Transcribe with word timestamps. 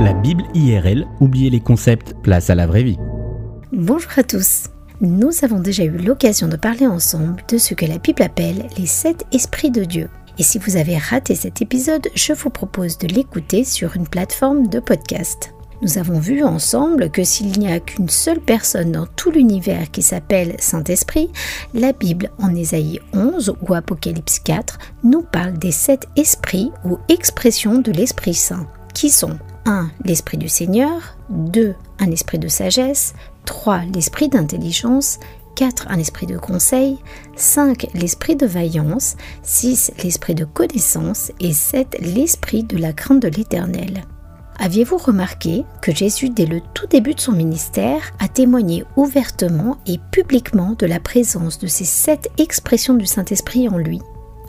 La 0.00 0.12
Bible 0.12 0.42
IRL, 0.54 1.06
oubliez 1.20 1.50
les 1.50 1.60
concepts, 1.60 2.14
place 2.22 2.50
à 2.50 2.56
la 2.56 2.66
vraie 2.66 2.82
vie. 2.82 2.98
Bonjour 3.72 4.10
à 4.16 4.24
tous. 4.24 4.64
Nous 5.00 5.30
avons 5.44 5.60
déjà 5.60 5.84
eu 5.84 5.96
l'occasion 5.96 6.48
de 6.48 6.56
parler 6.56 6.88
ensemble 6.88 7.44
de 7.48 7.58
ce 7.58 7.74
que 7.74 7.86
la 7.86 7.98
Bible 7.98 8.22
appelle 8.22 8.66
les 8.76 8.86
sept 8.86 9.24
esprits 9.30 9.70
de 9.70 9.84
Dieu. 9.84 10.10
Et 10.36 10.42
si 10.42 10.58
vous 10.58 10.76
avez 10.76 10.98
raté 10.98 11.36
cet 11.36 11.62
épisode, 11.62 12.08
je 12.16 12.32
vous 12.32 12.50
propose 12.50 12.98
de 12.98 13.06
l'écouter 13.06 13.62
sur 13.62 13.94
une 13.94 14.08
plateforme 14.08 14.66
de 14.66 14.80
podcast. 14.80 15.54
Nous 15.80 15.96
avons 15.96 16.18
vu 16.18 16.42
ensemble 16.42 17.10
que 17.10 17.22
s'il 17.22 17.56
n'y 17.58 17.70
a 17.70 17.78
qu'une 17.78 18.08
seule 18.08 18.40
personne 18.40 18.90
dans 18.90 19.06
tout 19.06 19.30
l'univers 19.30 19.92
qui 19.92 20.02
s'appelle 20.02 20.56
Saint-Esprit, 20.58 21.30
la 21.72 21.92
Bible 21.92 22.30
en 22.38 22.52
Ésaïe 22.52 22.98
11 23.12 23.54
ou 23.62 23.74
Apocalypse 23.74 24.40
4 24.40 24.76
nous 25.04 25.22
parle 25.22 25.56
des 25.56 25.72
sept 25.72 26.08
esprits 26.16 26.72
ou 26.84 26.98
expressions 27.08 27.78
de 27.78 27.92
l'Esprit 27.92 28.34
Saint, 28.34 28.66
qui 28.92 29.08
sont 29.08 29.38
1. 29.66 29.90
L'Esprit 30.04 30.38
du 30.38 30.48
Seigneur, 30.48 31.16
2. 31.30 31.74
Un 31.98 32.10
esprit 32.10 32.38
de 32.38 32.48
sagesse, 32.48 33.14
3. 33.46 33.82
L'Esprit 33.94 34.28
d'intelligence, 34.28 35.18
4. 35.56 35.86
Un 35.88 35.98
esprit 35.98 36.26
de 36.26 36.38
conseil, 36.38 36.98
5. 37.36 37.88
L'esprit 37.94 38.36
de 38.36 38.46
vaillance, 38.46 39.16
6. 39.42 39.92
L'esprit 40.02 40.34
de 40.34 40.44
connaissance 40.44 41.32
et 41.40 41.52
7. 41.52 41.96
L'esprit 42.00 42.64
de 42.64 42.76
la 42.76 42.92
crainte 42.92 43.22
de 43.22 43.28
l'Éternel. 43.28 44.04
Aviez-vous 44.58 44.98
remarqué 44.98 45.64
que 45.82 45.94
Jésus, 45.94 46.30
dès 46.30 46.46
le 46.46 46.60
tout 46.74 46.86
début 46.86 47.14
de 47.14 47.20
son 47.20 47.32
ministère, 47.32 48.12
a 48.20 48.28
témoigné 48.28 48.84
ouvertement 48.96 49.78
et 49.86 49.98
publiquement 50.12 50.74
de 50.78 50.86
la 50.86 51.00
présence 51.00 51.58
de 51.58 51.66
ces 51.66 51.84
sept 51.84 52.30
expressions 52.38 52.94
du 52.94 53.06
Saint-Esprit 53.06 53.68
en 53.68 53.78
lui? 53.78 54.00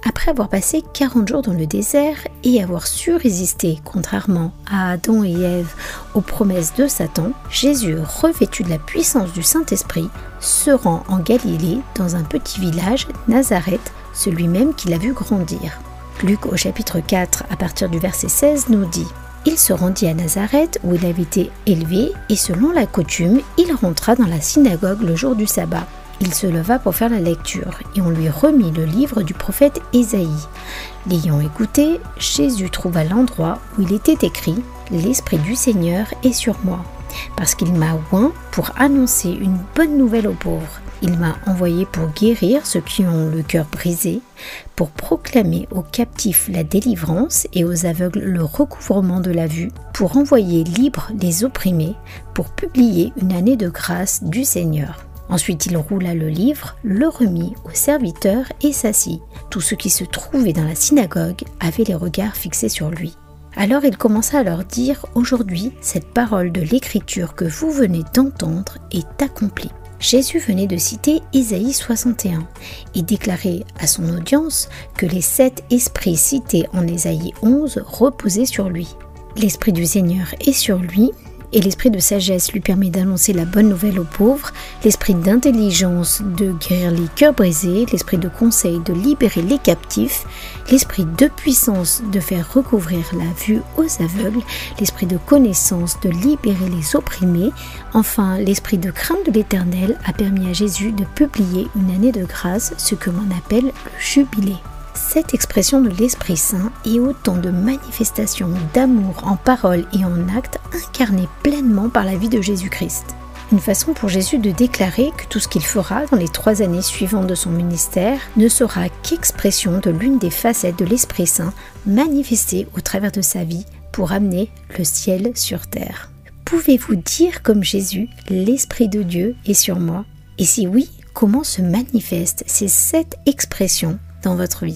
Après 0.07 0.29
avoir 0.29 0.49
passé 0.49 0.83
40 0.93 1.27
jours 1.27 1.41
dans 1.41 1.53
le 1.53 1.65
désert 1.65 2.17
et 2.43 2.61
avoir 2.61 2.85
su 2.85 3.15
résister, 3.15 3.79
contrairement 3.83 4.51
à 4.69 4.91
Adam 4.91 5.23
et 5.23 5.33
Ève, 5.33 5.73
aux 6.13 6.21
promesses 6.21 6.75
de 6.75 6.87
Satan, 6.87 7.31
Jésus, 7.49 7.97
revêtu 8.21 8.63
de 8.63 8.69
la 8.69 8.77
puissance 8.77 9.33
du 9.33 9.41
Saint-Esprit, 9.41 10.09
se 10.39 10.69
rend 10.69 11.03
en 11.07 11.17
Galilée 11.17 11.79
dans 11.95 12.15
un 12.15 12.23
petit 12.23 12.59
village, 12.59 13.07
Nazareth, 13.27 13.91
celui 14.13 14.47
même 14.47 14.75
qu'il 14.75 14.93
a 14.93 14.99
vu 14.99 15.13
grandir. 15.13 15.79
Luc 16.23 16.45
au 16.45 16.55
chapitre 16.55 16.99
4 16.99 17.43
à 17.49 17.55
partir 17.55 17.89
du 17.89 17.97
verset 17.97 18.29
16 18.29 18.69
nous 18.69 18.85
dit 18.85 19.07
il 19.47 19.59
se 19.59 19.73
rendit 19.73 20.07
à 20.07 20.13
Nazareth 20.15 20.79
où 20.83 20.95
il 20.95 21.05
avait 21.05 21.21
été 21.21 21.51
élevé 21.67 22.11
et 22.29 22.35
selon 22.35 22.71
la 22.71 22.87
coutume, 22.87 23.41
il 23.59 23.71
rentra 23.73 24.15
dans 24.15 24.25
la 24.25 24.41
synagogue 24.41 25.01
le 25.01 25.15
jour 25.15 25.35
du 25.35 25.45
sabbat. 25.45 25.85
Il 26.25 26.33
se 26.33 26.47
leva 26.47 26.79
pour 26.79 26.95
faire 26.95 27.09
la 27.09 27.19
lecture 27.19 27.77
et 27.95 28.01
on 28.01 28.09
lui 28.09 28.29
remit 28.29 28.71
le 28.71 28.85
livre 28.85 29.21
du 29.21 29.35
prophète 29.35 29.79
Ésaïe. 29.93 30.47
L'ayant 31.07 31.39
écouté, 31.39 31.99
Jésus 32.17 32.71
trouva 32.71 33.03
l'endroit 33.03 33.59
où 33.77 33.83
il 33.83 33.93
était 33.93 34.25
écrit 34.25 34.55
L'Esprit 34.89 35.37
du 35.37 35.55
Seigneur 35.55 36.07
est 36.23 36.33
sur 36.33 36.55
moi, 36.63 36.83
parce 37.37 37.53
qu'il 37.53 37.71
m'a 37.73 37.99
oint 38.11 38.33
pour 38.51 38.71
annoncer 38.75 39.29
une 39.29 39.59
bonne 39.75 39.99
nouvelle 39.99 40.27
aux 40.27 40.33
pauvres. 40.33 40.81
Il 41.03 41.15
m'a 41.15 41.35
envoyé 41.45 41.85
pour 41.85 42.07
guérir 42.07 42.65
ceux 42.65 42.81
qui 42.81 43.03
ont 43.03 43.29
le 43.29 43.43
cœur 43.43 43.67
brisé, 43.71 44.21
pour 44.75 44.89
proclamer 44.89 45.67
aux 45.69 45.83
captifs 45.83 46.49
la 46.51 46.63
délivrance 46.63 47.45
et 47.53 47.63
aux 47.63 47.85
aveugles 47.85 48.21
le 48.21 48.43
recouvrement 48.43 49.19
de 49.19 49.31
la 49.31 49.45
vue, 49.45 49.69
pour 49.93 50.17
envoyer 50.17 50.63
libres 50.63 51.11
les 51.21 51.43
opprimés, 51.43 51.93
pour 52.33 52.49
publier 52.49 53.13
une 53.21 53.33
année 53.33 53.57
de 53.57 53.69
grâce 53.69 54.23
du 54.23 54.43
Seigneur. 54.43 55.05
Ensuite 55.29 55.65
il 55.65 55.77
roula 55.77 56.13
le 56.13 56.29
livre, 56.29 56.75
le 56.83 57.07
remit 57.07 57.53
aux 57.65 57.73
serviteurs 57.73 58.45
et 58.61 58.71
s'assit. 58.71 59.21
Tous 59.49 59.61
ceux 59.61 59.75
qui 59.75 59.89
se 59.89 60.03
trouvaient 60.03 60.53
dans 60.53 60.65
la 60.65 60.75
synagogue 60.75 61.43
avaient 61.59 61.83
les 61.83 61.95
regards 61.95 62.35
fixés 62.35 62.69
sur 62.69 62.89
lui. 62.89 63.15
Alors 63.55 63.85
il 63.85 63.97
commença 63.97 64.39
à 64.39 64.43
leur 64.43 64.65
dire, 64.65 65.05
Aujourd'hui, 65.15 65.71
cette 65.81 66.13
parole 66.13 66.51
de 66.51 66.61
l'Écriture 66.61 67.35
que 67.35 67.45
vous 67.45 67.71
venez 67.71 68.03
d'entendre 68.13 68.77
est 68.91 69.21
accomplie. 69.21 69.71
Jésus 69.99 70.39
venait 70.39 70.67
de 70.67 70.77
citer 70.77 71.21
Isaïe 71.33 71.73
61 71.73 72.47
et 72.93 73.01
déclarer 73.01 73.63
à 73.79 73.87
son 73.87 74.07
audience 74.09 74.69
que 74.97 75.05
les 75.05 75.21
sept 75.21 75.63
esprits 75.71 76.17
cités 76.17 76.67
en 76.73 76.85
Isaïe 76.85 77.33
11 77.41 77.81
reposaient 77.85 78.45
sur 78.45 78.69
lui. 78.69 78.89
L'Esprit 79.37 79.71
du 79.71 79.85
Seigneur 79.85 80.35
est 80.41 80.53
sur 80.53 80.77
lui 80.77 81.11
et 81.53 81.61
l'esprit 81.61 81.91
de 81.91 81.99
sagesse 81.99 82.51
lui 82.51 82.59
permet 82.59 82.89
d'annoncer 82.89 83.33
la 83.33 83.45
bonne 83.45 83.69
nouvelle 83.69 83.99
aux 83.99 84.03
pauvres, 84.03 84.51
l'esprit 84.83 85.13
d'intelligence 85.13 86.21
de 86.21 86.53
guérir 86.53 86.91
les 86.91 87.07
cœurs 87.15 87.33
brisés, 87.33 87.85
l'esprit 87.91 88.17
de 88.17 88.29
conseil 88.29 88.79
de 88.79 88.93
libérer 88.93 89.41
les 89.41 89.57
captifs, 89.57 90.25
l'esprit 90.71 91.05
de 91.05 91.27
puissance 91.27 92.01
de 92.11 92.19
faire 92.19 92.53
recouvrir 92.53 93.05
la 93.13 93.31
vue 93.45 93.61
aux 93.77 94.03
aveugles, 94.03 94.43
l'esprit 94.79 95.05
de 95.05 95.17
connaissance 95.17 95.99
de 96.01 96.09
libérer 96.09 96.69
les 96.69 96.95
opprimés, 96.95 97.51
enfin 97.93 98.37
l'esprit 98.37 98.77
de 98.77 98.91
crainte 98.91 99.25
de 99.25 99.31
l'Éternel 99.31 99.97
a 100.05 100.13
permis 100.13 100.49
à 100.49 100.53
Jésus 100.53 100.91
de 100.91 101.05
publier 101.15 101.67
une 101.75 101.91
année 101.91 102.11
de 102.11 102.25
grâce, 102.25 102.73
ce 102.77 102.95
que 102.95 103.09
l'on 103.09 103.35
appelle 103.37 103.65
le 103.65 103.99
jubilé. 103.99 104.55
Cette 105.07 105.35
expression 105.35 105.81
de 105.81 105.89
l'Esprit 105.89 106.35
Saint 106.35 106.73
est 106.83 106.99
autant 106.99 107.37
de 107.37 107.51
manifestations 107.51 108.49
d'amour 108.73 109.21
en 109.23 109.37
parole 109.37 109.85
et 109.93 110.03
en 110.03 110.27
acte 110.35 110.59
incarnées 110.73 111.29
pleinement 111.41 111.89
par 111.89 112.03
la 112.03 112.17
vie 112.17 112.27
de 112.27 112.41
Jésus-Christ. 112.41 113.15
Une 113.51 113.59
façon 113.59 113.93
pour 113.93 114.09
Jésus 114.09 114.39
de 114.39 114.51
déclarer 114.51 115.11
que 115.15 115.25
tout 115.29 115.39
ce 115.39 115.47
qu'il 115.47 115.63
fera 115.63 116.05
dans 116.07 116.17
les 116.17 116.27
trois 116.27 116.61
années 116.61 116.81
suivantes 116.81 117.27
de 117.27 117.35
son 117.35 117.51
ministère 117.51 118.19
ne 118.35 118.49
sera 118.49 118.89
qu'expression 118.89 119.79
de 119.79 119.91
l'une 119.91 120.17
des 120.17 120.31
facettes 120.31 120.79
de 120.79 120.85
l'Esprit 120.85 121.27
Saint 121.27 121.53
manifestée 121.85 122.67
au 122.75 122.81
travers 122.81 123.11
de 123.11 123.21
sa 123.21 123.43
vie 123.43 123.65
pour 123.93 124.11
amener 124.11 124.49
le 124.77 124.83
ciel 124.83 125.31
sur 125.35 125.67
terre. 125.67 126.09
Pouvez-vous 126.43 126.95
dire 126.95 127.41
comme 127.41 127.63
Jésus, 127.63 128.09
l'Esprit 128.27 128.89
de 128.89 129.03
Dieu 129.03 129.35
est 129.45 129.53
sur 129.53 129.79
moi? 129.79 130.03
Et 130.39 130.45
si 130.45 130.67
oui, 130.67 130.89
comment 131.13 131.43
se 131.43 131.61
manifestent 131.61 132.43
ces 132.47 132.67
sept 132.67 133.17
expressions 133.27 133.97
dans 134.23 134.35
votre 134.35 134.65
vie? 134.65 134.75